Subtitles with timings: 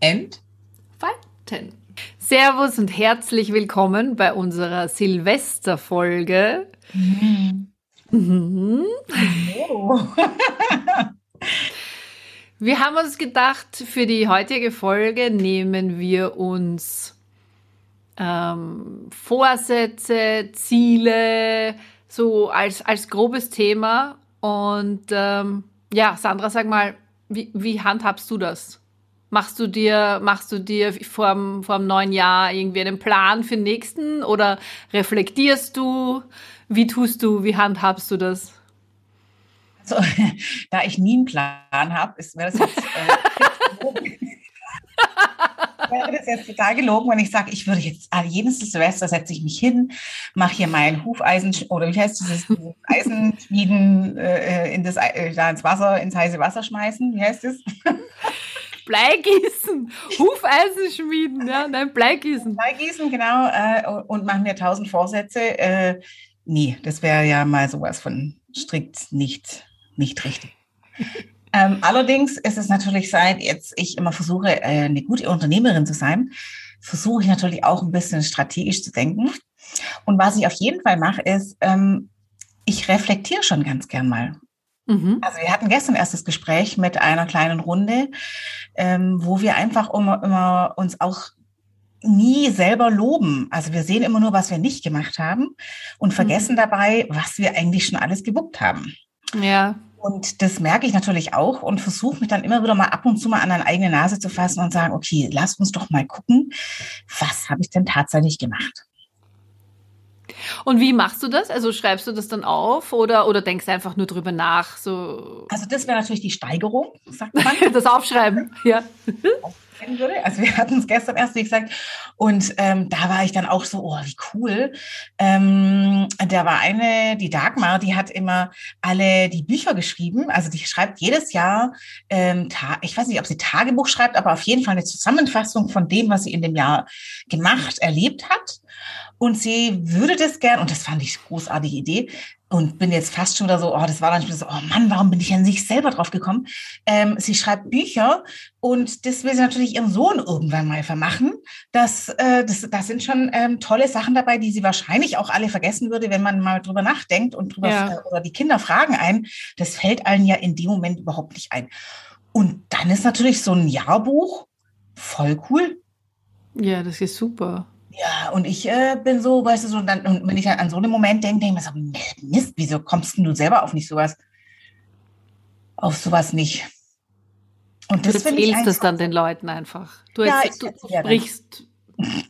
[0.00, 1.74] entfalten.
[2.18, 6.66] Servus und herzlich willkommen bei unserer Silvesterfolge.
[6.92, 7.72] Mhm.
[8.10, 8.86] Mhm.
[9.72, 10.00] Oh.
[12.58, 17.16] wir haben uns gedacht, für die heutige Folge nehmen wir uns
[18.16, 21.76] ähm, Vorsätze, Ziele,
[22.08, 24.16] so als, als grobes Thema.
[24.40, 26.96] Und ähm, ja, Sandra, sag mal,
[27.28, 28.80] wie, wie handhabst du das?
[29.30, 33.62] Machst du dir, machst du dir vor dem neuen Jahr irgendwie einen Plan für den
[33.62, 34.58] nächsten oder
[34.92, 36.22] reflektierst du?
[36.68, 38.52] Wie tust du, wie handhabst du das?
[39.80, 39.96] Also,
[40.70, 42.82] da ich nie einen Plan habe, ist mir das jetzt, äh,
[45.90, 49.42] wäre das jetzt total gelogen, wenn ich sage, ich würde jetzt jedes Silvester setze ich
[49.42, 49.92] mich hin,
[50.34, 52.46] mache hier mein Hufeisen oder wie heißt dieses
[52.84, 57.14] Eisenschmieden äh, in das, äh, da ins Wasser, ins heiße Wasser schmeißen.
[57.14, 57.56] Wie heißt das?
[58.86, 62.56] Bleigießen, Hufeisen schmieden, ja, nein, Bleigießen.
[62.56, 65.58] Bleigießen, genau, äh, und machen mir tausend Vorsätze.
[65.58, 66.00] Äh,
[66.44, 69.66] nee, das wäre ja mal sowas von strikt nicht,
[69.96, 70.56] nicht richtig.
[71.52, 75.94] ähm, allerdings ist es natürlich seit jetzt ich immer versuche, äh, eine gute Unternehmerin zu
[75.94, 76.30] sein,
[76.80, 79.30] versuche ich natürlich auch ein bisschen strategisch zu denken.
[80.04, 82.10] Und was ich auf jeden Fall mache, ist, ähm,
[82.64, 84.36] ich reflektiere schon ganz gern mal.
[84.90, 85.18] Mhm.
[85.22, 88.10] Also wir hatten gestern erst das Gespräch mit einer kleinen Runde,
[88.74, 91.30] ähm, wo wir einfach immer, immer uns auch
[92.02, 93.46] nie selber loben.
[93.52, 95.50] Also wir sehen immer nur, was wir nicht gemacht haben
[95.98, 96.56] und vergessen mhm.
[96.56, 98.92] dabei, was wir eigentlich schon alles gebuckt haben.
[99.40, 99.76] Ja.
[99.96, 103.18] Und das merke ich natürlich auch und versuche mich dann immer wieder mal ab und
[103.18, 106.06] zu mal an eine eigene Nase zu fassen und sagen, okay, lass uns doch mal
[106.06, 106.50] gucken,
[107.20, 108.86] was habe ich denn tatsächlich gemacht?
[110.64, 111.50] Und wie machst du das?
[111.50, 114.76] Also schreibst du das dann auf oder, oder denkst du einfach nur drüber nach?
[114.76, 115.46] So?
[115.50, 117.54] Also das wäre natürlich die Steigerung, sagt man.
[117.72, 118.82] das Aufschreiben, ja.
[120.24, 121.72] Also wir hatten es gestern erst, wie gesagt,
[122.16, 124.72] und ähm, da war ich dann auch so, oh, wie cool.
[125.18, 128.50] Ähm, da war eine, die Dagmar, die hat immer
[128.82, 130.30] alle die Bücher geschrieben.
[130.30, 131.72] Also die schreibt jedes Jahr,
[132.10, 132.48] ähm,
[132.82, 136.10] ich weiß nicht, ob sie Tagebuch schreibt, aber auf jeden Fall eine Zusammenfassung von dem,
[136.10, 136.86] was sie in dem Jahr
[137.28, 138.60] gemacht, erlebt hat.
[139.20, 142.10] Und sie würde das gern, und das fand ich eine großartige Idee,
[142.48, 144.88] und bin jetzt fast schon wieder so, oh, das war dann schon so, oh Mann,
[144.88, 146.46] warum bin ich an sich selber drauf gekommen?
[146.86, 148.24] Ähm, sie schreibt Bücher
[148.60, 151.34] und das will sie natürlich ihrem Sohn irgendwann mal vermachen.
[151.70, 155.50] Das, äh, das, das sind schon ähm, tolle Sachen dabei, die sie wahrscheinlich auch alle
[155.50, 158.02] vergessen würde, wenn man mal drüber nachdenkt und drüber ja.
[158.10, 159.26] oder die Kinder fragen ein.
[159.58, 161.68] Das fällt allen ja in dem Moment überhaupt nicht ein.
[162.32, 164.46] Und dann ist natürlich so ein Jahrbuch
[164.94, 165.78] voll cool.
[166.54, 167.66] Ja, das ist super.
[167.90, 170.70] Ja, und ich äh, bin so, weißt du, so, dann, und wenn ich dann an
[170.70, 173.88] so einen Moment denke, denke ich mir so, Mist, wieso kommst du selber auf nicht
[173.88, 174.16] sowas,
[175.76, 176.66] auf sowas nicht?
[177.88, 179.92] Und das du erzählst es dann den Leuten einfach.
[180.14, 180.68] Du, ja, du
[181.00, 181.64] sprichst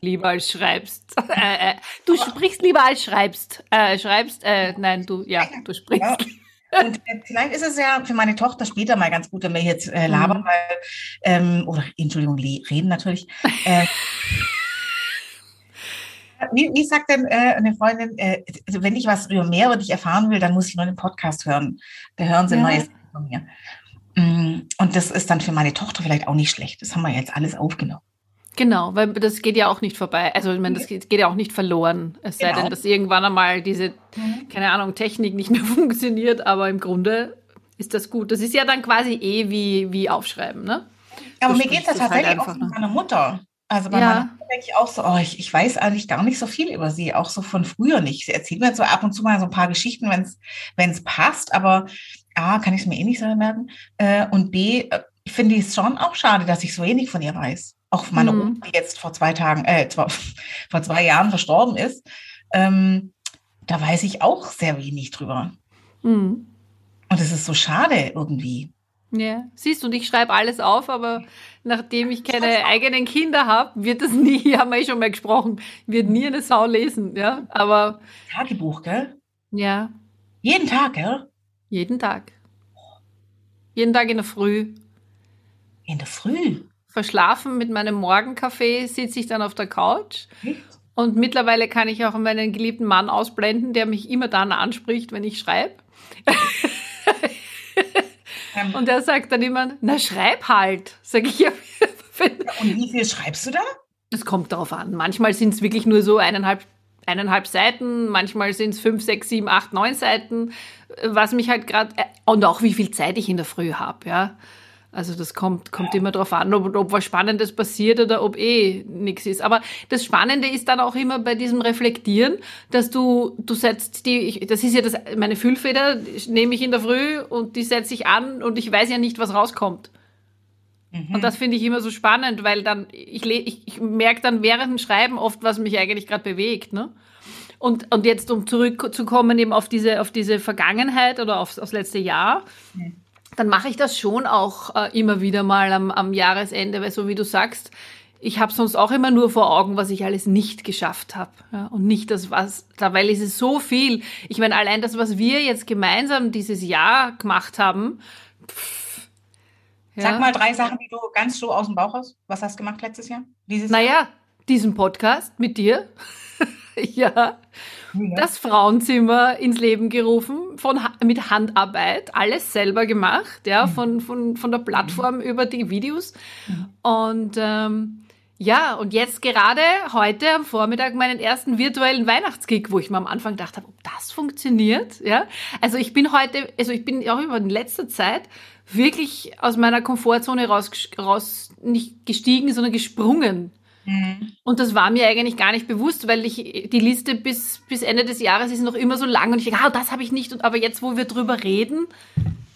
[0.00, 1.14] lieber als schreibst.
[1.28, 1.74] Äh, äh,
[2.06, 3.62] du sprichst lieber als schreibst.
[3.70, 6.02] Äh, schreibst, äh, nein, du, ja, du sprichst.
[6.02, 6.16] Ja.
[6.80, 9.62] Und äh, vielleicht ist es ja für meine Tochter später mal ganz gut, wenn wir
[9.62, 10.44] jetzt äh, labern, mhm.
[10.44, 10.78] weil,
[11.22, 13.28] ähm, oder Entschuldigung, reden natürlich.
[16.52, 19.76] Wie, wie sagt denn äh, eine Freundin, äh, also wenn ich was über mehr über
[19.76, 21.78] dich erfahren will, dann muss ich nur den Podcast hören.
[22.16, 22.62] Da hören sie ja.
[22.62, 23.42] Neues von mir.
[24.16, 26.82] Mm, und das ist dann für meine Tochter vielleicht auch nicht schlecht.
[26.82, 28.02] Das haben wir jetzt alles aufgenommen.
[28.56, 30.34] Genau, weil das geht ja auch nicht vorbei.
[30.34, 32.18] Also ich meine, das geht, geht ja auch nicht verloren.
[32.22, 32.62] Es sei genau.
[32.62, 34.48] denn, dass irgendwann einmal diese, mhm.
[34.48, 37.36] keine Ahnung, Technik nicht mehr funktioniert, aber im Grunde
[37.78, 38.32] ist das gut.
[38.32, 40.86] Das ist ja dann quasi eh wie, wie Aufschreiben, ne?
[41.40, 43.40] Aber du mir geht es halt tatsächlich halt auch mit meiner Mutter.
[43.70, 44.08] Also bei ja.
[44.08, 46.74] meiner Mutter denke ich auch so, oh, ich, ich weiß eigentlich gar nicht so viel
[46.74, 48.26] über sie, auch so von früher nicht.
[48.26, 51.54] Sie erzählt mir so ab und zu mal so ein paar Geschichten, wenn es passt,
[51.54, 51.86] aber
[52.34, 53.70] A, kann ich es mir eh nicht so merken.
[53.96, 57.22] Äh, und B, äh, ich finde es schon auch schade, dass ich so wenig von
[57.22, 57.76] ihr weiß.
[57.90, 58.40] Auch meine mhm.
[58.40, 60.08] Oma, die jetzt vor zwei Tagen, äh, vor,
[60.70, 62.04] vor zwei Jahren verstorben ist,
[62.52, 63.12] ähm,
[63.68, 65.52] da weiß ich auch sehr wenig drüber.
[66.02, 66.48] Mhm.
[67.08, 68.72] Und es ist so schade irgendwie.
[69.12, 71.24] Ja, siehst du, und ich schreibe alles auf, aber
[71.64, 75.60] nachdem ich keine eigenen Kinder habe, wird das nie, haben wir eh schon mal gesprochen,
[75.86, 78.00] wird nie eine Sau lesen, ja, aber.
[78.32, 79.16] Tagebuch, gell?
[79.50, 79.90] Ja.
[80.42, 81.28] Jeden Tag, gell?
[81.68, 82.32] Jeden Tag.
[83.74, 84.74] Jeden Tag in der Früh.
[85.84, 86.60] In der Früh?
[86.90, 90.26] verschlafen mit meinem Morgenkaffee, sitze ich dann auf der Couch.
[90.94, 95.24] Und mittlerweile kann ich auch meinen geliebten Mann ausblenden, der mich immer dann anspricht, wenn
[95.24, 95.74] ich schreibe.
[98.74, 101.50] Und er sagt dann immer, na schreib halt, sage ich ja.
[102.60, 103.60] Und wie viel schreibst du da?
[104.10, 104.92] Es kommt darauf an.
[104.92, 106.66] Manchmal sind es wirklich nur so eineinhalb,
[107.06, 110.52] eineinhalb Seiten, manchmal sind es fünf, sechs, sieben, acht, neun Seiten,
[111.04, 114.08] was mich halt gerade, äh, und auch wie viel Zeit ich in der Früh habe,
[114.08, 114.36] ja.
[114.92, 118.84] Also das kommt, kommt immer darauf an, ob, ob was Spannendes passiert oder ob eh
[118.88, 119.40] nichts ist.
[119.40, 122.38] Aber das Spannende ist dann auch immer bei diesem Reflektieren,
[122.72, 126.72] dass du, du setzt die, ich, das ist ja das, meine Füllfeder nehme ich in
[126.72, 129.90] der Früh und die setze ich an und ich weiß ja nicht, was rauskommt.
[130.90, 131.14] Mhm.
[131.14, 134.72] Und das finde ich immer so spannend, weil dann, ich, ich, ich merke dann während
[134.72, 136.90] dem Schreiben oft, was mich eigentlich gerade bewegt, ne?
[137.60, 141.98] Und, und jetzt, um zurückzukommen eben auf diese, auf diese Vergangenheit oder aufs, aufs letzte
[141.98, 142.96] Jahr, mhm
[143.36, 147.08] dann mache ich das schon auch äh, immer wieder mal am, am Jahresende, weil so
[147.08, 147.70] wie du sagst,
[148.22, 151.30] ich habe sonst auch immer nur vor Augen, was ich alles nicht geschafft habe.
[151.52, 154.02] Ja, und nicht das, was, weil es ist so viel.
[154.28, 158.00] Ich meine, allein das, was wir jetzt gemeinsam dieses Jahr gemacht haben.
[158.46, 159.08] Pff,
[159.94, 160.02] ja.
[160.02, 162.16] Sag mal drei Sachen, die du ganz so aus dem Bauch hast.
[162.26, 163.22] Was hast du gemacht letztes Jahr?
[163.46, 164.08] Dieses naja, Jahr?
[164.48, 165.88] diesen Podcast mit dir.
[166.94, 167.38] ja.
[168.16, 173.70] Das Frauenzimmer ins Leben gerufen, von, mit Handarbeit, alles selber gemacht, ja, mhm.
[173.70, 175.22] von, von, von der Plattform mhm.
[175.22, 176.12] über die Videos.
[176.46, 176.66] Mhm.
[176.82, 178.04] Und ähm,
[178.42, 179.60] ja, und jetzt gerade
[179.92, 183.74] heute am Vormittag meinen ersten virtuellen Weihnachtsgig, wo ich mir am Anfang gedacht habe, ob
[183.82, 184.98] das funktioniert.
[185.00, 185.26] Ja,
[185.60, 188.22] also ich bin heute, also ich bin auch über in letzter Zeit
[188.72, 193.52] wirklich aus meiner Komfortzone raus, raus nicht gestiegen, sondern gesprungen.
[193.84, 194.32] Mhm.
[194.42, 198.04] Und das war mir eigentlich gar nicht bewusst, weil ich die Liste bis, bis Ende
[198.04, 200.32] des Jahres ist noch immer so lang und ich denke, ah, das habe ich nicht.
[200.32, 201.86] Und, aber jetzt, wo wir drüber reden,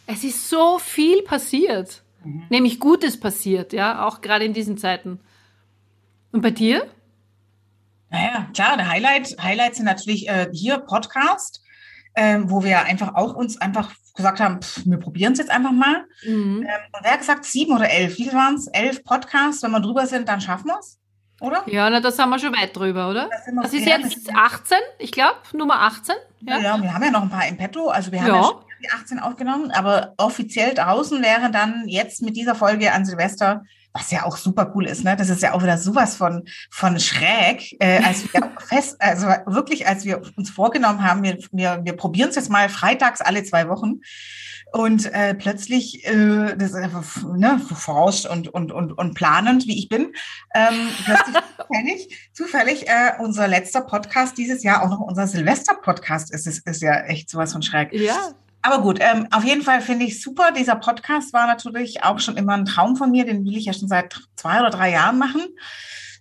[0.06, 2.02] es ist so viel passiert.
[2.22, 2.44] Mhm.
[2.50, 5.20] Nämlich Gutes passiert, ja, auch gerade in diesen Zeiten.
[6.32, 6.86] Und bei dir?
[8.10, 11.62] Naja, klar, der Highlight, Highlights sind natürlich äh, hier Podcast,
[12.14, 15.72] äh, wo wir einfach auch uns einfach gesagt haben, pff, wir probieren es jetzt einfach
[15.72, 16.04] mal.
[16.24, 16.62] Mhm.
[16.62, 18.18] Ähm, und wer hat gesagt, sieben oder elf?
[18.18, 18.68] Wie waren es?
[18.68, 19.62] Elf Podcasts.
[19.62, 21.00] Wenn wir drüber sind, dann schaffen wir es
[21.40, 21.62] oder?
[21.66, 23.28] Ja, na, da sind wir schon weit drüber, oder?
[23.30, 26.14] Das, das ist jetzt 18, ich glaube, Nummer 18.
[26.40, 26.58] Ja.
[26.58, 27.88] ja, wir haben ja noch ein paar im Petto.
[27.88, 32.22] Also wir haben ja, ja schon die 18 aufgenommen, aber offiziell draußen wäre dann jetzt
[32.22, 33.62] mit dieser Folge an Silvester
[33.94, 35.14] was ja auch super cool ist, ne?
[35.14, 39.86] Das ist ja auch wieder sowas von, von schräg, äh, als wir fest, also wirklich,
[39.86, 43.68] als wir uns vorgenommen haben, wir, wir, wir probieren es jetzt mal freitags alle zwei
[43.68, 44.00] Wochen.
[44.74, 49.78] Und äh, plötzlich, äh, das ist einfach ne, voraus und, und, und, und planend, wie
[49.78, 50.12] ich bin,
[50.52, 56.48] ähm, plötzlich zufällig, zufällig äh, unser letzter Podcast dieses Jahr auch noch unser Silvester-Podcast ist.
[56.48, 57.92] Es ist ja echt sowas von schräg.
[57.92, 58.32] Ja.
[58.62, 60.50] Aber gut, ähm, auf jeden Fall finde ich super.
[60.50, 63.24] Dieser Podcast war natürlich auch schon immer ein Traum von mir.
[63.24, 65.42] Den will ich ja schon seit zwei oder drei Jahren machen.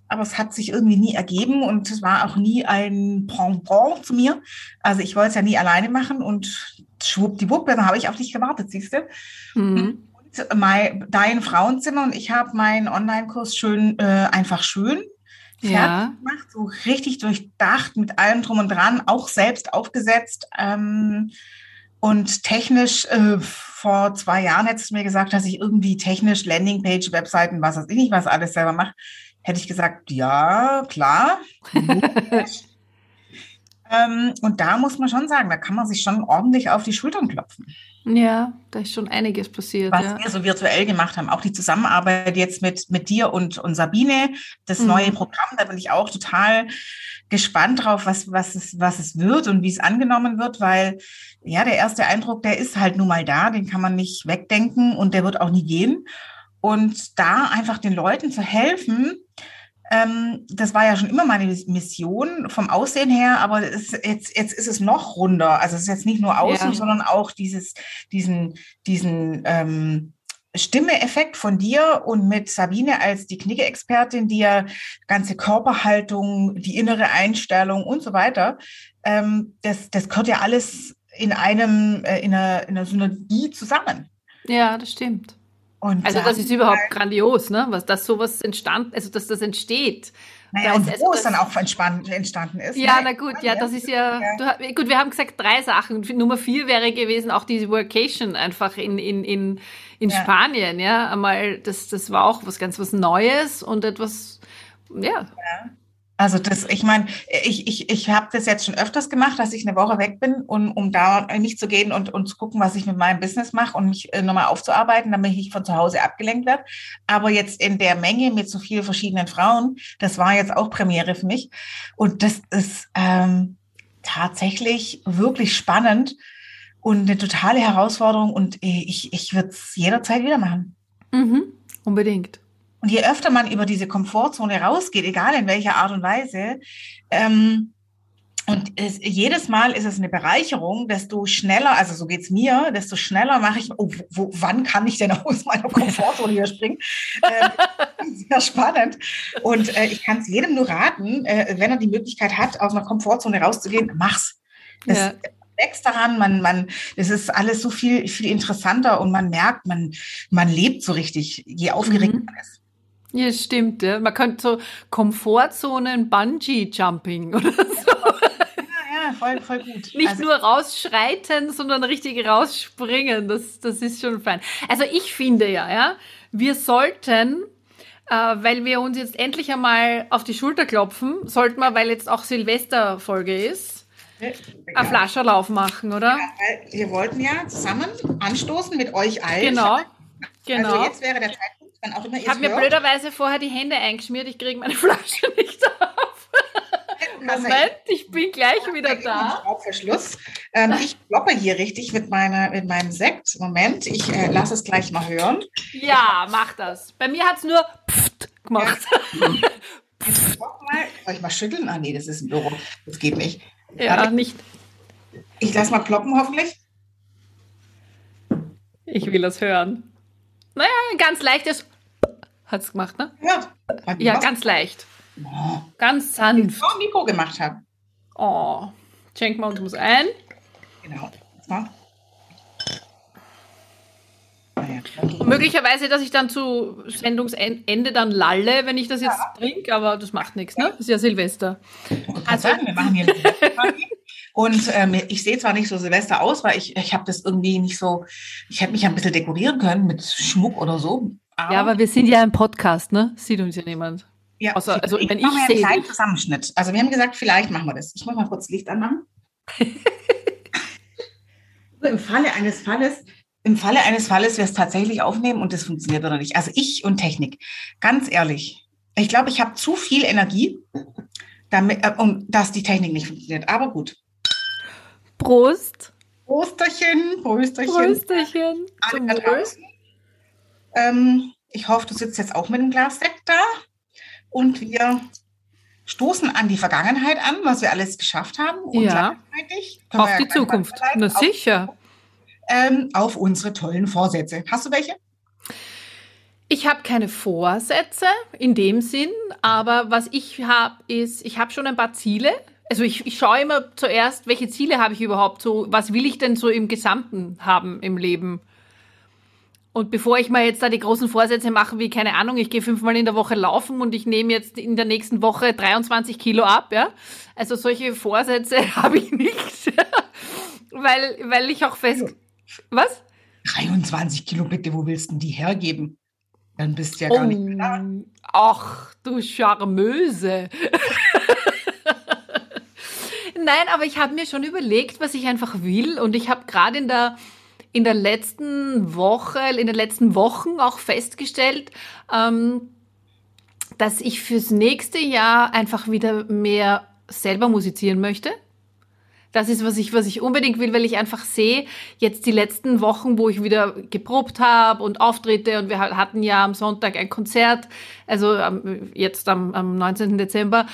[0.10, 4.14] Aber es hat sich irgendwie nie ergeben und es war auch nie ein Pendant zu
[4.14, 4.44] mir.
[4.82, 8.34] Also ich wollte es ja nie alleine machen und schwuppdiwupp, dann habe ich auf dich
[8.34, 9.08] gewartet, siehst du.
[9.56, 10.08] Mhm.
[10.12, 15.04] Und mein, dein Frauenzimmer und ich habe meinen Online-Kurs schön, äh, einfach schön
[15.72, 16.14] ja.
[16.18, 20.48] gemacht, so richtig durchdacht mit allem drum und dran, auch selbst aufgesetzt.
[20.58, 21.32] Ähm,
[22.00, 27.12] und technisch, äh, vor zwei Jahren hättest du mir gesagt, dass ich irgendwie technisch Landingpage,
[27.12, 28.94] Webseiten, was weiß ich nicht, was alles selber mache.
[29.42, 31.40] Hätte ich gesagt, ja, klar.
[33.94, 36.94] Ähm, und da muss man schon sagen, da kann man sich schon ordentlich auf die
[36.94, 37.68] Schultern klopfen.
[38.06, 39.92] Ja, da ist schon einiges passiert.
[39.94, 40.18] Was ja.
[40.22, 44.32] wir so virtuell gemacht haben, auch die Zusammenarbeit jetzt mit, mit dir und, und Sabine,
[44.66, 44.88] das mhm.
[44.88, 46.68] neue Programm, da bin ich auch total
[47.30, 50.98] gespannt drauf, was, was, es, was es wird und wie es angenommen wird, weil
[51.44, 54.96] ja, der erste Eindruck, der ist halt nun mal da, den kann man nicht wegdenken
[54.98, 56.06] und der wird auch nie gehen.
[56.62, 59.18] Und da einfach den Leuten zu helfen,
[59.92, 64.54] ähm, das war ja schon immer meine Mission vom Aussehen her, aber ist, jetzt, jetzt
[64.54, 65.62] ist es noch runder.
[65.62, 66.76] Also es ist jetzt nicht nur außen, ja.
[66.76, 67.74] sondern auch dieses,
[68.12, 68.56] diesen,
[68.88, 70.14] diesen ähm,
[70.56, 74.66] Stimme-Effekt von dir und mit Sabine als die Knicke-Expertin, die ja
[75.08, 78.60] ganze Körperhaltung, die innere Einstellung und so weiter,
[79.04, 84.10] ähm, das, das gehört ja alles in einem, äh, in, einer, in einer Synergie zusammen.
[84.48, 85.36] Ja, das stimmt.
[85.84, 87.66] Und also das ist überhaupt grandios, ne?
[87.70, 90.14] Was dass sowas entstanden, also dass das entsteht.
[90.54, 92.78] Naja, und wo es dann auch entstanden ist.
[92.78, 93.02] Ja, ne?
[93.04, 94.56] na gut, ja, das ist ja, ja.
[94.56, 96.00] Du, gut, wir haben gesagt drei Sachen.
[96.16, 99.60] Nummer vier wäre gewesen auch diese Workation einfach in, in, in,
[100.00, 100.22] in ja.
[100.22, 101.10] Spanien, ja.
[101.10, 104.40] Einmal, das, das war auch was ganz was Neues und etwas,
[104.90, 105.12] ja.
[105.12, 105.70] ja.
[106.16, 107.08] Also das, ich meine,
[107.44, 110.36] ich, ich, ich habe das jetzt schon öfters gemacht, dass ich eine Woche weg bin,
[110.46, 113.52] um, um da nicht zu gehen und, und zu gucken, was ich mit meinem Business
[113.52, 116.64] mache und mich äh, nochmal aufzuarbeiten, damit ich von zu Hause abgelenkt werde.
[117.08, 121.16] Aber jetzt in der Menge mit so vielen verschiedenen Frauen, das war jetzt auch Premiere
[121.16, 121.50] für mich.
[121.96, 123.58] Und das ist ähm,
[124.04, 126.16] tatsächlich wirklich spannend
[126.82, 130.76] und eine totale Herausforderung und ich, ich würde es jederzeit wieder machen.
[131.12, 131.46] Mhm,
[131.86, 132.43] unbedingt.
[132.84, 136.60] Und je öfter man über diese Komfortzone rausgeht, egal in welcher Art und Weise,
[137.10, 137.74] ähm,
[138.46, 142.98] und es, jedes Mal ist es eine Bereicherung, desto schneller, also so geht's mir, desto
[142.98, 146.78] schneller mache ich, oh, wo, wann kann ich denn aus meiner Komfortzone hier springen?
[147.22, 147.50] äh,
[148.30, 148.98] sehr spannend.
[149.44, 152.74] Und äh, ich kann es jedem nur raten, äh, wenn er die Möglichkeit hat, aus
[152.74, 154.42] einer Komfortzone rauszugehen, mach's.
[154.86, 155.14] Das, ja
[155.56, 159.94] wächst daran, man, man, es ist alles so viel, viel interessanter und man merkt, man,
[160.32, 162.26] man lebt so richtig, je aufgeregt mhm.
[162.26, 162.63] man ist.
[163.14, 163.84] Ja, stimmt.
[163.84, 164.00] Ja.
[164.00, 164.58] Man könnte so
[164.90, 167.92] Komfortzonen Bungee-Jumping oder so.
[168.96, 169.94] Ja, ja, voll, voll gut.
[169.94, 173.28] Nicht also, nur rausschreiten, sondern richtig rausspringen.
[173.28, 174.42] Das, das ist schon fein.
[174.68, 175.96] Also ich finde ja, ja,
[176.32, 177.44] wir sollten
[178.10, 182.10] äh, weil wir uns jetzt endlich einmal auf die Schulter klopfen, sollten wir, weil jetzt
[182.10, 183.86] auch Silvesterfolge ist,
[184.20, 184.30] ja.
[184.76, 186.18] eine Flascherlauf machen, oder?
[186.18, 187.86] Ja, wir wollten ja zusammen
[188.20, 189.56] anstoßen mit euch allen.
[189.56, 189.80] Genau.
[190.46, 190.74] genau.
[190.74, 193.76] Also jetzt wäre der Zeitpunkt wann auch immer Ich habe mir blöderweise vorher die Hände
[193.76, 196.30] eingeschmiert, ich kriege meine Flasche nicht auf.
[197.20, 199.44] Moment, ich bin gleich wieder da.
[199.72, 200.18] Schluss.
[200.54, 203.40] Ähm, ich kloppe hier richtig mit, meiner, mit meinem Sekt.
[203.40, 205.44] Moment, ich äh, lasse es gleich mal hören.
[205.72, 206.92] Ja, mach das.
[206.94, 208.80] Bei mir hat es nur Pft gemacht.
[209.14, 209.28] Ja.
[210.06, 210.86] Jetzt mal.
[211.06, 211.70] Soll ich mal schütteln?
[211.70, 212.52] Ah, nee, das ist ein Büro.
[212.86, 213.42] Das geht nicht.
[213.78, 214.14] Ja, Warte.
[214.14, 214.36] nicht.
[215.40, 216.58] Ich lasse mal kloppen, hoffentlich.
[218.86, 219.94] Ich will das hören.
[220.56, 221.66] Naja, ganz leichtes
[222.54, 223.12] hat es gemacht, ne?
[223.22, 223.52] Ja.
[223.98, 224.86] Ja, ganz leicht.
[225.24, 225.60] Oh.
[225.78, 226.62] Ganz sanft.
[226.62, 227.58] Was Nico gemacht hat.
[228.16, 228.68] Oh.
[229.18, 230.06] Schenken wir uns muss ein.
[230.84, 231.12] Genau.
[231.50, 231.70] Ja.
[235.26, 239.34] Möglicherweise, dass ich dann zu Sendungsende dann lalle, wenn ich das jetzt ja.
[239.38, 240.70] trinke, aber das macht nichts, ne?
[240.70, 241.60] Das ist ja Silvester.
[242.26, 243.08] Also, sagen, wir machen hier
[244.34, 247.60] Und ähm, ich sehe zwar nicht so Silvester aus, weil ich, ich habe das irgendwie
[247.60, 248.06] nicht so,
[248.50, 251.12] ich hätte mich ein bisschen dekorieren können mit Schmuck oder so.
[251.36, 253.14] Aber ja, aber wir sind ja ein Podcast, ne?
[253.16, 254.08] Sieht uns ja niemand.
[254.40, 255.58] Ja, Außer, also ich wenn ich sehe.
[255.58, 256.52] einen kleinen Zusammenschnitt.
[256.56, 257.94] Also wir haben gesagt, vielleicht machen wir das.
[257.96, 259.04] Ich muss mal kurz Licht anmachen.
[261.82, 263.04] Im Falle eines Falles,
[263.44, 266.38] im Falle eines Falles wir es tatsächlich aufnehmen und das funktioniert oder nicht.
[266.38, 267.44] Also ich und Technik.
[267.82, 268.66] Ganz ehrlich.
[268.96, 270.60] Ich glaube, ich habe zu viel Energie,
[271.50, 273.50] damit, äh, um, dass die Technik nicht funktioniert.
[273.50, 273.98] Aber gut.
[275.18, 275.94] Prost.
[276.26, 277.74] Prosterchen, Prosterchen.
[277.74, 278.66] Prosterchen.
[278.82, 279.44] Alle.
[280.76, 283.40] Ähm, ich hoffe, du sitzt jetzt auch mit einem Glas Sekt da
[284.30, 285.02] und wir
[285.86, 288.60] stoßen an die Vergangenheit an, was wir alles geschafft haben.
[288.64, 289.16] Und ja,
[289.90, 290.74] auf ja die Zukunft.
[290.96, 291.70] Na sicher.
[291.70, 291.76] Auf,
[292.50, 294.44] ähm, auf unsere tollen Vorsätze.
[294.50, 294.96] Hast du welche?
[296.50, 298.06] Ich habe keine Vorsätze
[298.38, 299.10] in dem Sinn,
[299.42, 302.32] aber was ich habe, ist, ich habe schon ein paar Ziele.
[302.70, 306.18] Also ich, ich schaue immer zuerst, welche Ziele habe ich überhaupt so, was will ich
[306.18, 308.42] denn so im Gesamten haben im Leben?
[309.74, 312.62] Und bevor ich mir jetzt da die großen Vorsätze mache, wie keine Ahnung, ich gehe
[312.62, 316.44] fünfmal in der Woche laufen und ich nehme jetzt in der nächsten Woche 23 Kilo
[316.44, 316.90] ab, ja.
[317.36, 319.74] Also solche Vorsätze habe ich nicht,
[320.72, 322.16] weil, weil ich auch fest,
[322.70, 323.02] was?
[323.56, 325.98] 23 Kilo bitte, wo willst du die hergeben?
[326.58, 327.84] Dann bist du ja gar oh, nicht klar.
[328.32, 330.50] Ach, du Charmeuse.
[333.36, 336.78] Nein, aber ich habe mir schon überlegt, was ich einfach will und ich habe gerade
[336.78, 337.18] in der
[337.74, 341.72] in der letzten Woche, in den letzten Wochen auch festgestellt,
[342.12, 342.70] ähm,
[343.78, 348.30] dass ich fürs nächste Jahr einfach wieder mehr selber musizieren möchte.
[349.32, 351.66] Das ist, was ich, was ich unbedingt will, weil ich einfach sehe,
[351.98, 356.46] jetzt die letzten Wochen, wo ich wieder geprobt habe und Auftritte und wir hatten ja
[356.46, 357.68] am Sonntag ein Konzert,
[358.06, 358.38] also
[358.94, 360.20] jetzt am, am 19.
[360.20, 360.68] Dezember.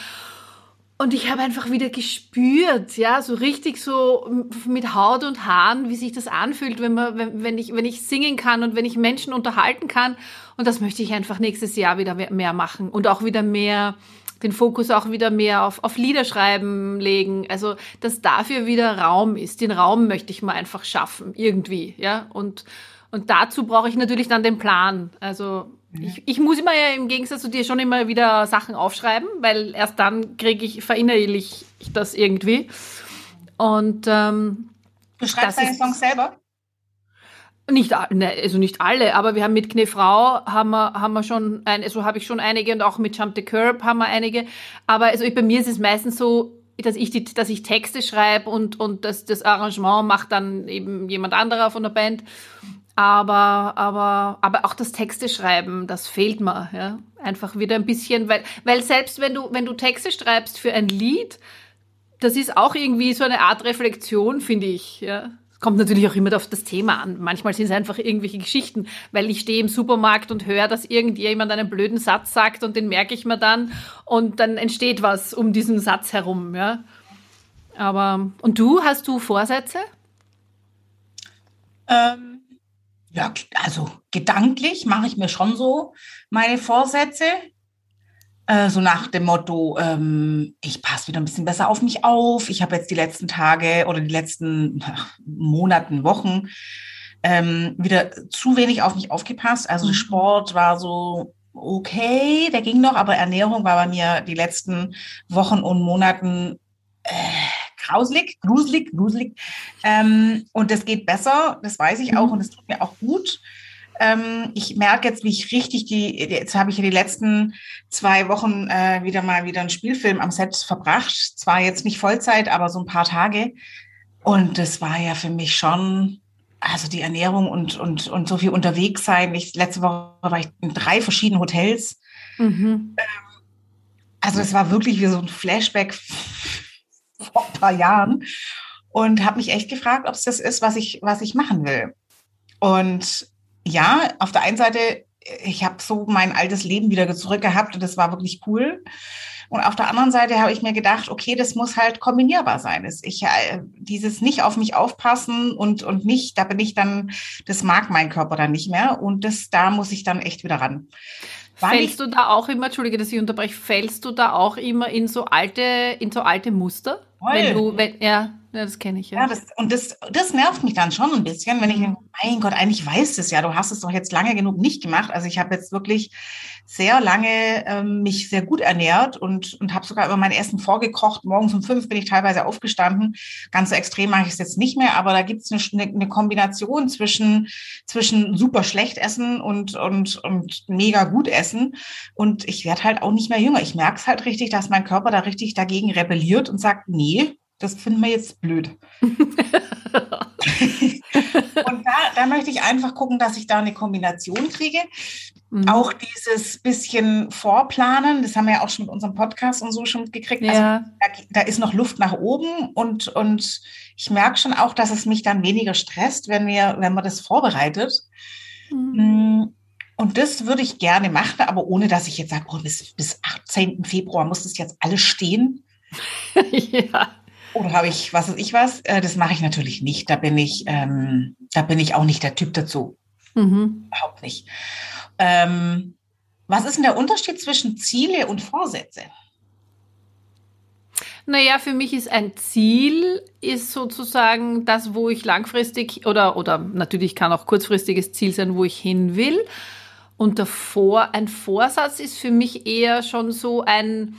[1.01, 4.29] Und ich habe einfach wieder gespürt, ja, so richtig so
[4.65, 8.05] mit Haut und Haaren, wie sich das anfühlt, wenn man, wenn, wenn ich, wenn ich
[8.05, 10.17] singen kann und wenn ich Menschen unterhalten kann.
[10.57, 13.95] Und das möchte ich einfach nächstes Jahr wieder mehr machen und auch wieder mehr,
[14.43, 17.45] den Fokus auch wieder mehr auf, auf Liederschreiben legen.
[17.47, 19.61] Also, dass dafür wieder Raum ist.
[19.61, 22.27] Den Raum möchte ich mal einfach schaffen, irgendwie, ja.
[22.33, 22.65] Und,
[23.09, 25.11] und dazu brauche ich natürlich dann den Plan.
[25.21, 29.27] Also, ich, ich muss immer ja im Gegensatz zu dir schon immer wieder Sachen aufschreiben,
[29.39, 32.69] weil erst dann kriege ich, verinnerlich ich das irgendwie.
[33.57, 34.69] Und ähm,
[35.17, 36.37] du schreibst deine Songs selber?
[37.71, 41.61] Nicht, ne, also nicht alle, aber wir haben mit Knefrau haben wir, haben wir schon,
[41.65, 44.45] ein, also habe ich schon einige und auch mit Jump the Curb haben wir einige.
[44.87, 48.49] Aber also bei mir ist es meistens so, dass ich, die, dass ich Texte schreibe
[48.49, 52.23] und, und das, das Arrangement macht dann eben jemand anderer von der Band.
[52.99, 56.99] Aber, aber, aber auch das Texte schreiben, das fehlt mir, ja.
[57.23, 60.89] Einfach wieder ein bisschen, weil, weil selbst wenn du, wenn du Texte schreibst für ein
[60.89, 61.39] Lied,
[62.19, 65.29] das ist auch irgendwie so eine Art Reflexion, finde ich, ja
[65.61, 67.19] kommt natürlich auch immer auf das Thema an.
[67.19, 71.51] Manchmal sind es einfach irgendwelche Geschichten, weil ich stehe im Supermarkt und höre, dass irgendjemand
[71.51, 73.73] einen blöden Satz sagt und den merke ich mir dann
[74.05, 76.85] und dann entsteht was um diesen Satz herum, ja.
[77.77, 79.79] Aber, und du, hast du Vorsätze?
[81.87, 82.39] Ähm,
[83.11, 85.93] ja, also gedanklich mache ich mir schon so
[86.29, 87.25] meine Vorsätze.
[88.47, 92.49] Äh, so nach dem Motto, ähm, ich passe wieder ein bisschen besser auf mich auf.
[92.49, 94.83] Ich habe jetzt die letzten Tage oder die letzten
[95.25, 96.49] Monaten, Wochen
[97.23, 99.69] ähm, wieder zu wenig auf mich aufgepasst.
[99.69, 99.93] Also mhm.
[99.93, 104.95] Sport war so okay, der ging noch, aber Ernährung war bei mir die letzten
[105.27, 106.59] Wochen und Monaten
[107.03, 107.11] äh,
[107.85, 109.39] grauselig, gruselig, gruselig.
[109.83, 112.33] Ähm, und das geht besser, das weiß ich auch mhm.
[112.33, 113.41] und es tut mir auch gut.
[113.99, 117.53] Ähm, ich merke jetzt, wie ich richtig die, jetzt habe ich ja die letzten
[117.89, 121.13] zwei Wochen äh, wieder mal wieder einen Spielfilm am Set verbracht.
[121.37, 123.53] Zwar jetzt nicht Vollzeit, aber so ein paar Tage.
[124.23, 126.21] Und das war ja für mich schon,
[126.61, 129.35] also die Ernährung und, und, und so viel unterwegs sein.
[129.35, 131.99] Ich, letzte Woche war ich in drei verschiedenen Hotels.
[132.37, 132.95] Mhm.
[132.97, 133.29] Ähm,
[134.21, 135.93] also es war wirklich wie so ein Flashback
[137.31, 138.23] vor ein paar Jahren
[138.89, 141.93] und habe mich echt gefragt, ob es das ist, was ich, was ich machen will.
[142.59, 143.27] Und
[143.65, 145.05] ja, auf der einen Seite,
[145.43, 148.83] ich habe so mein altes Leben wieder zurück gehabt und das war wirklich cool.
[149.49, 152.87] Und auf der anderen Seite habe ich mir gedacht, okay, das muss halt kombinierbar sein.
[153.01, 157.11] Ich, äh, dieses nicht auf mich aufpassen und, und nicht, da bin ich dann,
[157.47, 159.01] das mag mein Körper dann nicht mehr.
[159.01, 160.87] Und das, da muss ich dann echt wieder ran.
[161.59, 164.89] War fällst du da auch immer, Entschuldige, dass ich unterbreche, fällst du da auch immer
[164.89, 167.01] in so alte, in so alte Muster?
[167.19, 167.33] Voll.
[167.33, 169.21] Wenn du, wenn, ja, ja, das kenne ich ja.
[169.21, 172.53] ja das, und das, das nervt mich dann schon ein bisschen, wenn ich, mein Gott,
[172.53, 175.11] eigentlich weißt es ja, du hast es doch jetzt lange genug nicht gemacht.
[175.11, 176.11] Also ich habe jetzt wirklich
[176.65, 181.25] sehr lange ähm, mich sehr gut ernährt und, und habe sogar über mein Essen vorgekocht.
[181.25, 183.15] Morgens um fünf bin ich teilweise aufgestanden.
[183.49, 186.07] Ganz so extrem mache ich es jetzt nicht mehr, aber da gibt es eine, eine
[186.07, 187.47] Kombination zwischen,
[187.87, 191.75] zwischen super schlecht essen und, und, und mega gut essen.
[192.13, 193.63] Und ich werde halt auch nicht mehr jünger.
[193.63, 197.38] Ich merke es halt richtig, dass mein Körper da richtig dagegen rebelliert und sagt, nee,
[197.59, 198.77] das finden wir jetzt blöd.
[199.01, 199.13] und
[201.85, 204.79] da, da möchte ich einfach gucken, dass ich da eine Kombination kriege.
[205.51, 205.67] Mhm.
[205.67, 209.85] Auch dieses bisschen Vorplanen, das haben wir ja auch schon mit unserem Podcast und so
[209.85, 210.43] schon gekriegt.
[210.43, 210.85] Also ja.
[210.99, 213.61] Also, da, da, ist noch Luft nach oben und, und
[213.97, 217.19] ich merke schon auch, dass es mich dann weniger stresst, wenn wir, wenn man das
[217.19, 217.91] vorbereitet.
[218.71, 218.93] Mhm.
[218.95, 219.53] Mm,
[219.97, 223.19] und das würde ich gerne machen, aber ohne dass ich jetzt sage, oh, bis, bis
[223.21, 223.83] 18.
[223.83, 225.65] Februar muss das jetzt alles stehen.
[226.51, 227.09] ja.
[227.53, 228.81] Oder habe ich, was weiß ich was?
[228.81, 230.09] Äh, das mache ich natürlich nicht.
[230.09, 232.97] Da bin ich, ähm, da bin ich auch nicht der Typ dazu.
[233.35, 233.85] Mhm.
[233.87, 234.47] Überhaupt nicht.
[235.17, 235.95] Ähm,
[236.47, 239.01] was ist denn der Unterschied zwischen Ziele und Vorsätze?
[241.25, 247.15] Naja, für mich ist ein Ziel, ist sozusagen das, wo ich langfristig oder, oder natürlich
[247.15, 249.39] kann auch kurzfristiges Ziel sein, wo ich hin will.
[250.17, 254.15] Und davor, ein Vorsatz ist für mich eher schon so ein,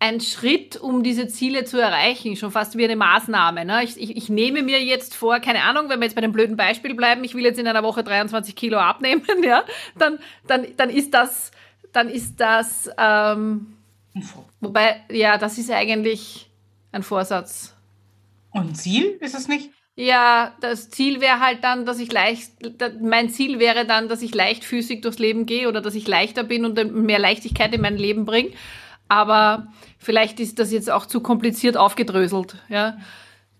[0.00, 3.66] ein Schritt, um diese Ziele zu erreichen, schon fast wie eine Maßnahme.
[3.66, 3.84] Ne?
[3.84, 6.56] Ich, ich, ich, nehme mir jetzt vor, keine Ahnung, wenn wir jetzt bei dem blöden
[6.56, 9.62] Beispiel bleiben, ich will jetzt in einer Woche 23 Kilo abnehmen, ja,
[9.98, 11.50] dann, dann, dann ist das,
[11.92, 13.76] dann ist das, ähm,
[14.60, 16.48] wobei, ja, das ist eigentlich
[16.92, 17.74] ein Vorsatz.
[18.52, 19.70] Und Ziel ist es nicht?
[19.96, 22.52] Ja, das Ziel wäre halt dann, dass ich leicht,
[23.02, 26.64] mein Ziel wäre dann, dass ich leichtfüßig durchs Leben gehe oder dass ich leichter bin
[26.64, 28.52] und mehr Leichtigkeit in mein Leben bringe.
[29.10, 29.66] Aber
[29.98, 32.54] vielleicht ist das jetzt auch zu kompliziert aufgedröselt.
[32.68, 32.96] Ja.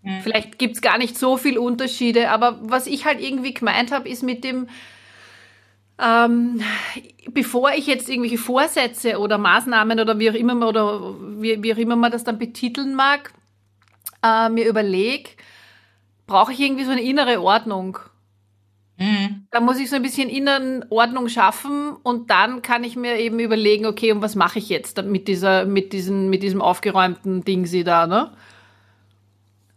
[0.03, 0.21] Mhm.
[0.23, 2.31] Vielleicht gibt es gar nicht so viele Unterschiede.
[2.31, 4.69] Aber was ich halt irgendwie gemeint habe, ist mit dem,
[5.99, 6.63] ähm,
[7.33, 11.79] bevor ich jetzt irgendwelche Vorsätze oder Maßnahmen oder wie auch immer oder wie, wie auch
[11.79, 13.33] immer man das dann betiteln mag,
[14.23, 15.31] äh, mir überlege,
[16.29, 17.99] brauche ich irgendwie so eine innere Ordnung.
[19.01, 19.47] Mhm.
[19.51, 23.41] Da muss ich so ein bisschen inneren Ordnung schaffen und dann kann ich mir eben
[23.41, 27.65] überlegen, okay, und was mache ich jetzt mit dieser, mit diesem, mit diesem aufgeräumten Ding
[27.65, 28.31] sie da, ne?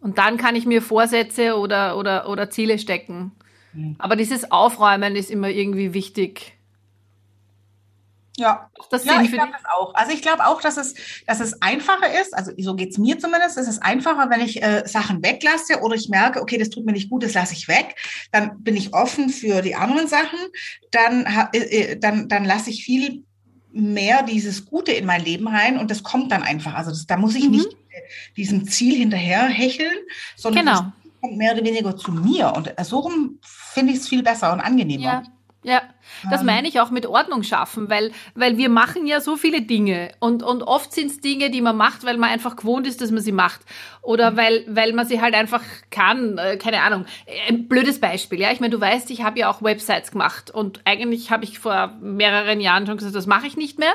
[0.02, 3.32] Und dann kann ich mir Vorsätze oder, oder, oder Ziele stecken.
[3.72, 3.96] Mhm.
[3.98, 6.53] Aber dieses Aufräumen ist immer irgendwie wichtig.
[8.38, 9.94] Ja, das ja ich glaube das auch.
[9.94, 10.96] Also ich glaube auch, dass es,
[11.28, 14.64] dass es einfacher ist, also so geht es mir zumindest, es ist einfacher, wenn ich
[14.64, 17.68] äh, Sachen weglasse oder ich merke, okay, das tut mir nicht gut, das lasse ich
[17.68, 17.96] weg,
[18.32, 20.40] dann bin ich offen für die anderen Sachen,
[20.90, 23.24] dann, äh, äh, dann, dann lasse ich viel
[23.72, 26.74] mehr dieses Gute in mein Leben rein und das kommt dann einfach.
[26.74, 27.52] Also das, da muss ich mhm.
[27.52, 27.78] nicht
[28.36, 29.94] diesem Ziel hinterher hecheln,
[30.36, 30.78] sondern genau.
[30.82, 34.54] das kommt mehr oder weniger zu mir und so rum finde ich es viel besser
[34.54, 35.04] und angenehmer.
[35.04, 35.24] Ja.
[35.66, 35.82] Ja,
[36.30, 36.48] das ähm.
[36.48, 40.44] meine ich auch mit Ordnung schaffen, weil, weil wir machen ja so viele Dinge und,
[40.44, 43.22] und oft sind es Dinge, die man macht, weil man einfach gewohnt ist, dass man
[43.22, 43.62] sie macht
[44.02, 44.38] oder mhm.
[44.38, 47.06] weil, weil man sie halt einfach kann, äh, keine Ahnung.
[47.48, 50.82] Ein blödes Beispiel, ja, ich meine, du weißt, ich habe ja auch Websites gemacht und
[50.86, 53.94] eigentlich habe ich vor mehreren Jahren schon gesagt, das mache ich nicht mehr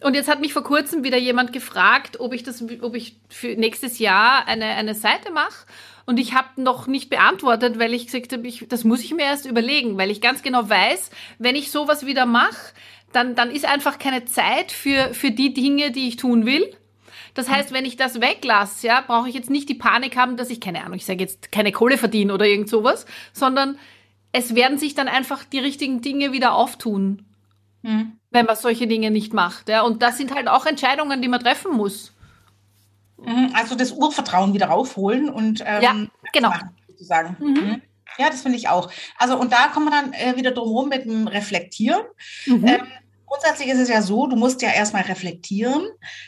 [0.00, 3.54] und jetzt hat mich vor kurzem wieder jemand gefragt, ob ich das, ob ich für
[3.56, 5.66] nächstes Jahr eine, eine Seite mache
[6.06, 9.22] und ich habe noch nicht beantwortet, weil ich gesagt habe, ich, das muss ich mir
[9.22, 11.10] erst überlegen, weil ich ganz genau weiß,
[11.44, 12.72] wenn ich sowas wieder mache,
[13.12, 16.74] dann, dann ist einfach keine Zeit für, für die Dinge, die ich tun will.
[17.34, 20.50] Das heißt, wenn ich das weglasse, ja, brauche ich jetzt nicht die Panik haben, dass
[20.50, 23.78] ich, keine Ahnung, ich sage jetzt keine Kohle verdiene oder irgend sowas, sondern
[24.32, 27.24] es werden sich dann einfach die richtigen Dinge wieder auftun,
[27.82, 28.18] mhm.
[28.30, 29.68] wenn man solche Dinge nicht macht.
[29.68, 29.82] Ja.
[29.82, 32.12] Und das sind halt auch Entscheidungen, die man treffen muss.
[33.18, 35.94] Mhm, also das Urvertrauen wieder raufholen und ähm, ja,
[36.32, 36.48] genau.
[36.48, 37.36] Machen, sozusagen.
[37.40, 37.82] Mhm.
[38.18, 38.90] Ja, das finde ich auch.
[39.18, 42.02] Also und da kommen wir dann äh, wieder drum rum mit dem Reflektieren.
[42.46, 42.66] Mhm.
[42.66, 42.86] Ähm,
[43.26, 45.82] grundsätzlich ist es ja so, du musst ja erstmal reflektieren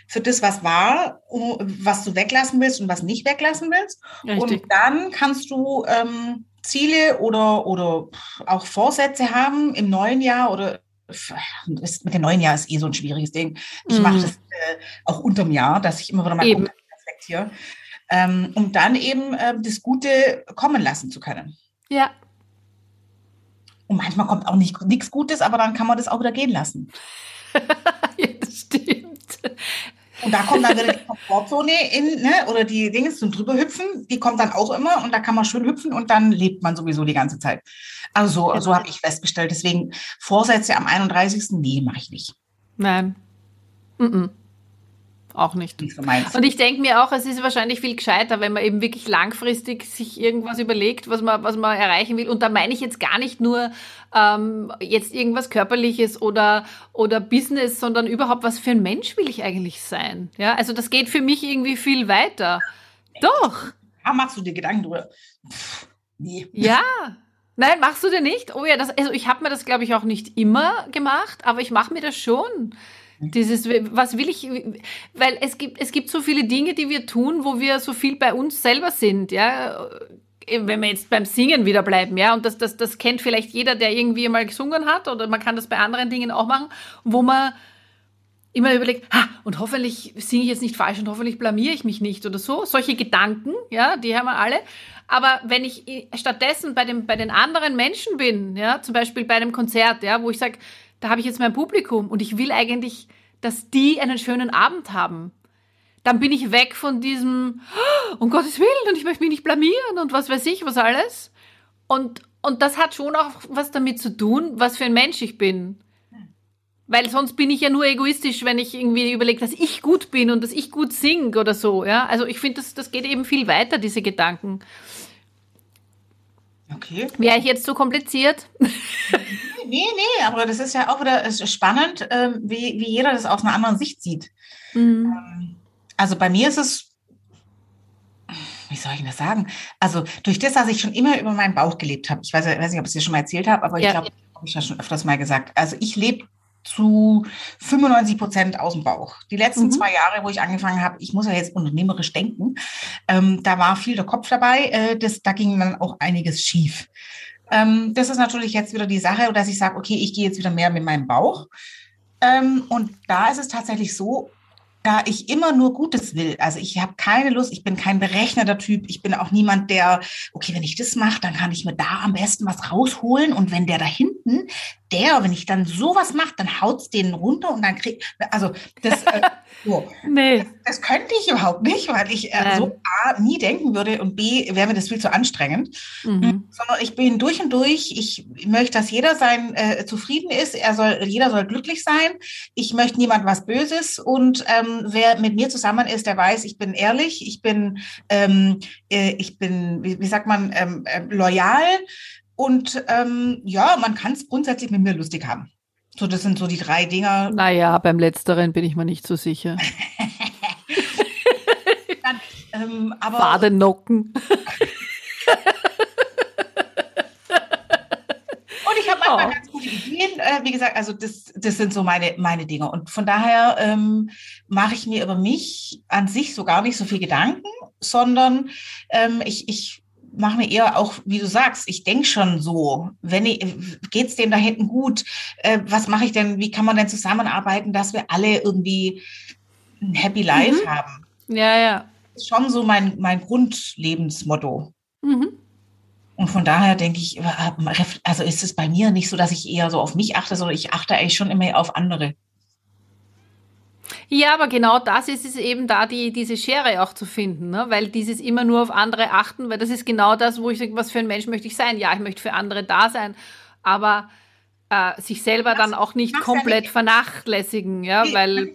[0.08, 4.00] für das, was war, was du weglassen willst und was nicht weglassen willst.
[4.24, 4.62] Richtig.
[4.62, 8.08] Und dann kannst du ähm, Ziele oder, oder
[8.46, 12.86] auch Vorsätze haben im neuen Jahr oder ist, mit dem neuen Jahr ist eh so
[12.86, 13.56] ein schwieriges Ding.
[13.88, 14.02] Ich mhm.
[14.02, 17.50] mache das äh, auch unterm Jahr, dass ich immer wieder mal reflektiere,
[18.10, 21.56] ähm, um dann eben äh, das Gute kommen lassen zu können.
[21.88, 22.10] Ja.
[23.86, 26.50] Und manchmal kommt auch nicht nichts Gutes, aber dann kann man das auch wieder gehen
[26.50, 26.90] lassen.
[28.18, 29.38] ja, das stimmt.
[30.22, 34.18] Und da kommt dann wieder die Komfortzone in, ne, oder die Dinge zum drüberhüpfen, die
[34.18, 37.04] kommt dann auch immer und da kann man schön hüpfen und dann lebt man sowieso
[37.04, 37.62] die ganze Zeit.
[38.14, 39.50] Also so, so habe ich festgestellt.
[39.50, 41.50] Deswegen Vorsätze am 31.
[41.50, 42.34] Nee, mache ich nicht.
[42.76, 43.14] Nein.
[43.98, 44.30] Mm -mm.
[45.36, 45.78] Auch nicht.
[45.82, 48.80] nicht so und ich denke mir auch, es ist wahrscheinlich viel gescheiter, wenn man eben
[48.80, 52.30] wirklich langfristig sich irgendwas überlegt, was man, was man erreichen will.
[52.30, 53.70] Und da meine ich jetzt gar nicht nur
[54.14, 59.44] ähm, jetzt irgendwas Körperliches oder, oder Business, sondern überhaupt, was für ein Mensch will ich
[59.44, 60.30] eigentlich sein?
[60.38, 62.60] Ja, also das geht für mich irgendwie viel weiter.
[63.20, 63.72] Doch.
[64.04, 65.10] Ah, machst du dir Gedanken drüber?
[65.52, 66.48] Pff, nee.
[66.54, 66.80] Ja.
[67.56, 68.54] Nein, machst du dir nicht?
[68.54, 71.60] Oh ja, das, also ich habe mir das, glaube ich, auch nicht immer gemacht, aber
[71.60, 72.74] ich mache mir das schon.
[73.18, 74.48] Dieses, was will ich,
[75.14, 78.16] weil es gibt, es gibt so viele Dinge, die wir tun, wo wir so viel
[78.16, 79.88] bei uns selber sind, ja.
[80.48, 83.74] Wenn wir jetzt beim Singen wieder bleiben, ja, und das, das, das kennt vielleicht jeder,
[83.74, 86.68] der irgendwie mal gesungen hat, oder man kann das bei anderen Dingen auch machen,
[87.02, 87.52] wo man
[88.52, 92.00] immer überlegt, ha, und hoffentlich singe ich jetzt nicht falsch und hoffentlich blamiere ich mich
[92.00, 92.64] nicht oder so.
[92.64, 94.60] Solche Gedanken, ja, die haben wir alle.
[95.08, 99.34] Aber wenn ich stattdessen bei, dem, bei den anderen Menschen bin, ja, zum Beispiel bei
[99.34, 100.58] einem Konzert, ja, wo ich sage,
[101.00, 103.08] da habe ich jetzt mein Publikum und ich will eigentlich,
[103.40, 105.32] dass die einen schönen Abend haben.
[106.02, 107.60] Dann bin ich weg von diesem,
[108.18, 111.32] um Gottes Willen, und ich möchte mich nicht blamieren und was weiß ich, was alles.
[111.88, 115.36] Und, und das hat schon auch was damit zu tun, was für ein Mensch ich
[115.36, 115.80] bin.
[116.88, 120.30] Weil sonst bin ich ja nur egoistisch, wenn ich irgendwie überlege, dass ich gut bin
[120.30, 121.84] und dass ich gut singe oder so.
[121.84, 122.06] Ja?
[122.06, 124.60] Also ich finde, das, das geht eben viel weiter, diese Gedanken.
[126.72, 127.08] Okay.
[127.18, 128.48] Wäre ich jetzt zu kompliziert?
[129.68, 133.42] Nee, nee, aber das ist ja auch wieder spannend, ähm, wie, wie jeder das aus
[133.42, 134.30] einer anderen Sicht sieht.
[134.74, 135.12] Mhm.
[135.16, 135.56] Ähm,
[135.96, 136.92] also bei mir ist es,
[138.68, 139.46] wie soll ich das sagen?
[139.80, 142.20] Also durch das, dass ich schon immer über meinen Bauch gelebt habe.
[142.24, 143.88] Ich weiß, weiß nicht, ob ich es dir schon mal erzählt habe, aber ja.
[143.88, 145.52] ich glaube, habe ich ja schon öfters mal gesagt.
[145.54, 146.26] Also ich lebe
[146.66, 147.24] zu
[147.60, 149.16] 95 Prozent aus dem Bauch.
[149.30, 149.70] Die letzten mhm.
[149.70, 152.56] zwei Jahre, wo ich angefangen habe, ich muss ja jetzt unternehmerisch denken,
[153.08, 154.64] ähm, da war viel der Kopf dabei.
[154.64, 156.88] Äh, das, da ging dann auch einiges schief.
[157.50, 160.38] Ähm, das ist natürlich jetzt wieder die Sache, dass ich sage, okay, ich gehe jetzt
[160.38, 161.46] wieder mehr mit meinem Bauch.
[162.20, 164.30] Ähm, und da ist es tatsächlich so,
[164.86, 166.36] da ich immer nur Gutes will.
[166.38, 170.00] Also ich habe keine Lust, ich bin kein berechneter Typ, ich bin auch niemand, der,
[170.32, 173.50] okay, wenn ich das mache, dann kann ich mir da am besten was rausholen und
[173.50, 174.46] wenn der da hinten,
[174.92, 179.02] der, wenn ich dann sowas mache, dann haut's den runter und dann krieg, also das,
[179.04, 179.20] äh,
[179.64, 179.88] so.
[180.06, 180.38] nee.
[180.38, 184.16] das, das, könnte ich überhaupt nicht, weil ich äh, so A, nie denken würde und
[184.16, 186.22] B, wäre mir das viel zu anstrengend, mhm.
[186.22, 190.54] Hm, sondern ich bin durch und durch, ich möchte, dass jeder sein äh, zufrieden ist,
[190.54, 192.12] er soll, jeder soll glücklich sein,
[192.54, 193.98] ich möchte niemand was Böses.
[193.98, 198.60] Und ähm, wer mit mir zusammen ist, der weiß, ich bin ehrlich, ich bin, ähm,
[198.90, 201.64] äh, ich bin, wie, wie sagt man, ähm, äh, loyal
[202.36, 205.50] und ähm, ja, man kann es grundsätzlich mit mir lustig haben.
[205.98, 207.30] So, das sind so die drei Dinger.
[207.30, 209.56] Naja, beim letzteren bin ich mir nicht so sicher.
[212.02, 212.20] Dann,
[212.52, 214.12] ähm, aber Badenocken.
[218.68, 219.30] Und ich habe manchmal Oh.
[219.30, 220.18] ganz gute Ideen.
[220.18, 222.70] Äh, wie gesagt, also das, das sind so meine, meine Dinge.
[222.70, 224.10] Und von daher ähm,
[224.48, 227.42] mache ich mir über mich an sich so gar nicht so viel Gedanken,
[227.80, 228.50] sondern
[228.90, 229.82] ähm, ich, ich
[230.16, 234.30] mache mir eher auch, wie du sagst, ich denke schon so, wenn geht es dem
[234.30, 235.04] da hinten gut?
[235.38, 236.38] Äh, was mache ich denn?
[236.38, 239.02] Wie kann man denn zusammenarbeiten, dass wir alle irgendwie
[239.80, 240.68] ein Happy Life Mhm.
[240.68, 241.06] haben?
[241.28, 241.84] Ja, ja.
[242.14, 244.72] Das ist schon so mein, mein Grundlebensmotto.
[245.02, 245.28] Mhm.
[246.16, 247.20] Und von daher denke ich,
[248.02, 250.54] also ist es bei mir nicht so, dass ich eher so auf mich achte, sondern
[250.54, 252.14] ich achte eigentlich schon immer auf andere.
[254.08, 257.66] Ja, aber genau das ist es eben da, die, diese Schere auch zu finden, ne?
[257.68, 260.76] weil dieses immer nur auf andere achten, weil das ist genau das, wo ich sage,
[260.76, 261.76] was für ein Mensch möchte ich sein?
[261.76, 263.16] Ja, ich möchte für andere da sein,
[263.64, 264.08] aber
[264.68, 266.72] äh, sich selber dann auch nicht machst ja komplett nicht.
[266.72, 268.52] vernachlässigen, ja, Nee, weil.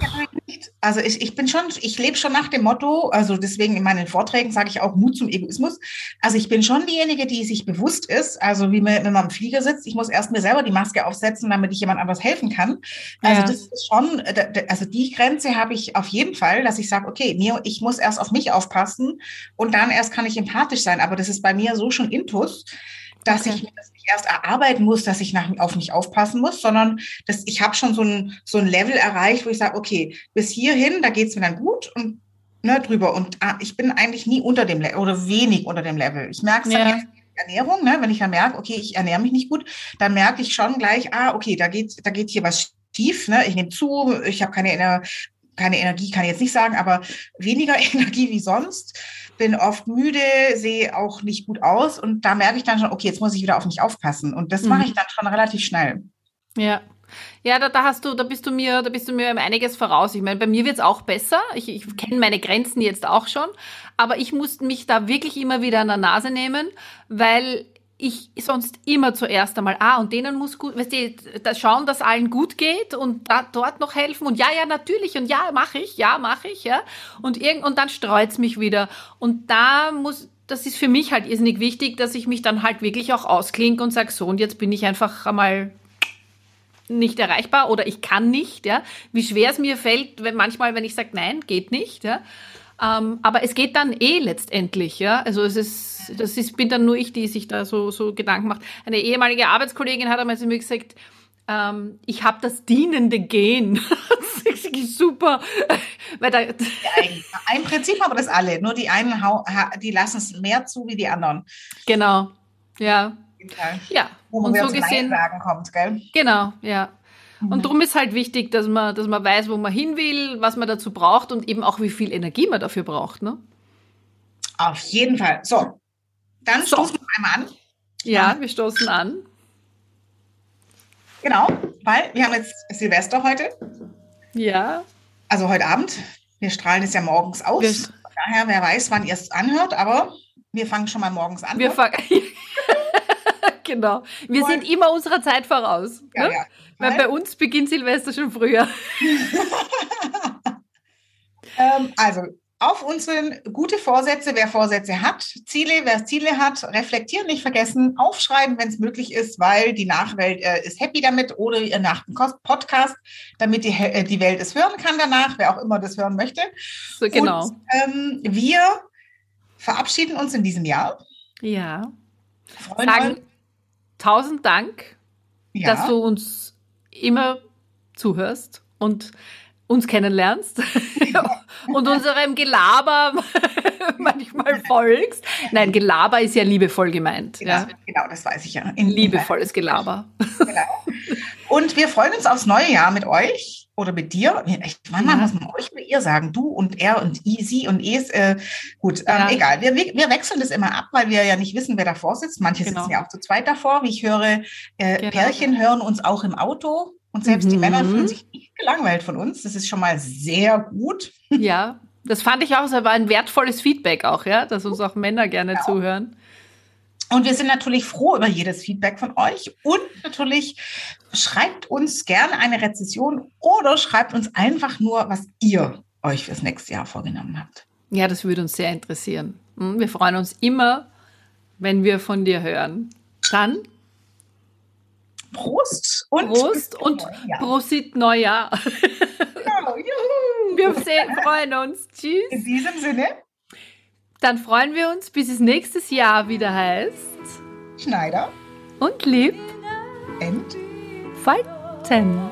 [0.82, 4.08] Also ich, ich bin schon, ich lebe schon nach dem Motto, also deswegen in meinen
[4.08, 5.80] Vorträgen sage ich auch Mut zum Egoismus.
[6.22, 9.30] Also ich bin schon diejenige, die sich bewusst ist, also wie man, wenn man im
[9.30, 12.50] Flieger sitzt, ich muss erst mir selber die Maske aufsetzen, damit ich jemand anders helfen
[12.50, 12.80] kann.
[13.22, 13.48] Also Ja.
[13.48, 17.08] das ist schon, äh, also die Grenze habe ich auf jeden Fall, dass ich sage,
[17.08, 19.22] okay, mir, ich muss erst auf mich aufpassen
[19.56, 21.00] und dann erst kann ich empathisch sein.
[21.00, 22.66] Aber das ist bei mir so schon intus,
[23.24, 23.54] dass Okay.
[23.56, 27.00] ich mir das nicht erst erarbeiten muss, dass ich nach, auf mich aufpassen muss, sondern
[27.28, 30.50] das, ich habe schon so ein, so ein Level erreicht, wo ich sage, okay, bis
[30.50, 32.20] hierhin, da geht es mir dann gut und
[32.64, 33.14] ne, drüber.
[33.14, 36.30] Und ah, ich bin eigentlich nie unter dem Level oder wenig unter dem Level.
[36.30, 36.84] Ich merke es Ja.
[36.86, 39.66] dann Ernährung, ne, wenn ich dann merke, okay, ich ernähre mich nicht gut,
[40.00, 43.46] dann merke ich schon gleich, ah, okay, da geht, da geht hier was schief, ne?
[43.48, 45.02] ich nehme zu, ich habe keine,
[45.56, 47.02] keine Energie, kann ich jetzt nicht sagen, aber
[47.38, 49.00] weniger Energie wie sonst
[49.38, 50.20] bin oft müde,
[50.56, 53.42] sehe auch nicht gut aus und da merke ich dann schon, okay, jetzt muss ich
[53.42, 54.70] wieder auf mich aufpassen und das Mhm.
[54.70, 56.04] mache ich dann schon relativ schnell.
[56.58, 56.82] Ja.
[57.44, 60.16] Ja, da, da hast du, da bist du mir, da bist du mir einiges voraus.
[60.16, 61.42] Ich meine, bei mir wird's auch besser.
[61.56, 63.48] Ich, ich kenne meine Grenzen jetzt auch schon.
[63.98, 66.70] Aber ich muss mich da wirklich immer wieder an der Nase nehmen,
[67.10, 67.66] weil
[68.02, 72.02] ich sonst immer zuerst einmal, ah, und denen muss gut, weißt du, da schauen, dass
[72.02, 75.78] allen gut geht und da, dort noch helfen und ja, ja, natürlich und ja, mache
[75.78, 76.82] ich, ja, mache ich, ja.
[77.22, 78.90] Und, irgend, und dann streut's mich wieder.
[79.20, 82.82] Und da muss, das ist für mich halt irrsinnig wichtig, dass ich mich dann halt
[82.82, 85.72] wirklich auch ausklinke und sage, so, und jetzt bin ich einfach einmal
[86.88, 88.82] nicht erreichbar oder ich kann nicht, ja.
[89.12, 92.22] Wie schwer es mir fällt, wenn manchmal, wenn ich sage, nein, geht nicht, ja.
[92.82, 95.22] Ähm, aber es geht dann eh letztendlich, ja.
[95.22, 98.48] Also es ist, das ist, bin dann nur ich, die sich da so, so Gedanken
[98.48, 98.62] macht.
[98.86, 100.96] Eine ehemalige Arbeitskollegin hat einmal zu mir gesagt,
[101.48, 103.76] ähm, ich habe das dienende Gen.
[104.46, 105.42] das ist super.
[106.20, 106.56] Weil da, Ein,
[107.46, 109.14] ein Prinzip haben das alle, nur die einen,
[109.82, 111.46] die lassen es mehr zu wie die anderen.
[111.86, 112.32] genau.
[112.80, 113.16] Ja.
[113.90, 114.10] Ja.
[114.30, 115.10] Wo man Und so gesehen.
[115.10, 116.02] sagen kommt, gell?
[116.14, 116.90] Genau, ja.
[117.50, 120.56] Und darum ist halt wichtig, dass man, dass man weiß, wo man hin will, was
[120.58, 123.22] man dazu braucht und eben auch, wie viel Energie man dafür braucht.
[123.24, 123.38] Ne?
[124.58, 125.40] Auf jeden Fall.
[125.44, 125.80] So,
[126.42, 126.76] dann So.
[126.78, 127.54] stoßen wir einmal an.
[128.04, 129.18] Ja, wir stoßen an.
[131.24, 131.48] Genau,
[131.84, 133.50] weil wir haben jetzt Silvester heute,
[134.34, 134.84] Ja.
[135.30, 135.98] also heute Abend.
[136.40, 137.62] Wir strahlen es ja morgens aus.
[137.62, 140.14] Wir- daher, wer weiß, wann ihr es anhört, aber
[140.52, 141.58] wir fangen schon mal morgens an.
[141.60, 141.96] Wir fangen.
[143.76, 144.04] genau.
[144.28, 146.02] Wir sind immer unserer Zeit voraus.
[146.16, 146.34] ja, ne?
[146.34, 146.46] ja.
[146.78, 148.68] Weil bei uns beginnt Silvester schon früher.
[151.58, 152.22] Ähm, also
[152.60, 158.58] auf unseren gute Vorsätze, wer Vorsätze hat, Ziele, wer Ziele hat, reflektieren, nicht vergessen, aufschreiben,
[158.60, 162.14] wenn es möglich ist, weil die Nachwelt äh, ist happy damit oder ihr nach dem
[162.14, 162.96] Podcast,
[163.40, 166.42] damit die, äh, die Welt es hören kann danach, wer auch immer das hören möchte.
[167.00, 167.46] So, genau.
[167.46, 168.62] Und ähm, wir
[169.58, 171.04] verabschieden uns in diesem Jahr.
[171.42, 171.92] ja.
[172.46, 173.31] Freuen Sagen.
[174.02, 174.98] Tausend Dank,
[175.54, 175.74] Ja.
[175.76, 176.56] dass du uns
[176.92, 177.38] immer
[177.96, 179.12] zuhörst und
[179.68, 180.60] uns kennenlernst
[181.68, 183.14] und unserem Gelaber
[183.98, 185.24] manchmal folgst.
[185.52, 187.40] Nein, Gelaber ist ja liebevoll gemeint.
[187.40, 187.68] Genau, Ja.
[187.86, 188.64] genau, das weiß ich ja.
[188.76, 190.06] In, Liebevolles Gelaber.
[191.50, 194.44] Und wir freuen uns aufs neue Jahr mit euch oder mit dir.
[194.66, 195.22] Ich, manchmal Ja.
[195.24, 198.10] muss man euch oder ihr sagen, du und er und i, sie und es.
[198.12, 198.38] Äh,
[198.80, 199.60] gut, ähm, egal.
[199.62, 202.40] Wir, wir wechseln das immer ab, weil wir ja nicht wissen, wer davor sitzt.
[202.42, 202.82] Manche Genau.
[202.82, 203.84] sitzen ja auch zu zweit davor.
[203.84, 204.42] Wie ich höre,
[204.78, 205.12] äh, Genau.
[205.12, 206.94] Pärchen hören uns auch im Auto.
[207.14, 207.62] Und selbst die Mhm.
[207.62, 209.42] Männer fühlen sich nicht gelangweilt von uns.
[209.44, 211.12] Das ist schon mal sehr gut.
[211.30, 214.96] Ja, das fand ich auch, es war ein wertvolles Feedback auch, ja, dass uns auch
[214.96, 215.66] Männer gerne Genau.
[215.66, 216.16] zuhören.
[217.12, 219.56] Und wir sind natürlich froh über jedes Feedback von euch.
[219.64, 220.56] Und natürlich
[221.14, 226.74] schreibt uns gerne eine Rezession oder schreibt uns einfach nur, was ihr euch fürs nächste
[226.74, 227.66] Jahr vorgenommen habt.
[227.90, 229.40] Ja, das würde uns sehr interessieren.
[229.58, 230.90] Hm, Wir freuen uns immer,
[231.60, 232.90] wenn wir von dir hören.
[233.30, 233.60] Dann
[235.34, 237.40] Prost und Prost und Neujahr.
[237.40, 238.50] Prosit Neujahr.
[238.52, 240.58] Genau, juhu.
[240.58, 241.88] Wir freuen uns.
[241.90, 242.24] Tschüss.
[242.32, 243.08] In diesem Sinne.
[244.22, 246.94] Dann freuen wir uns, bis es nächstes Jahr wieder heißt.
[247.78, 248.30] Schneider.
[248.80, 249.36] Und lieb.
[250.20, 250.56] Und.
[251.24, 252.32] Falten.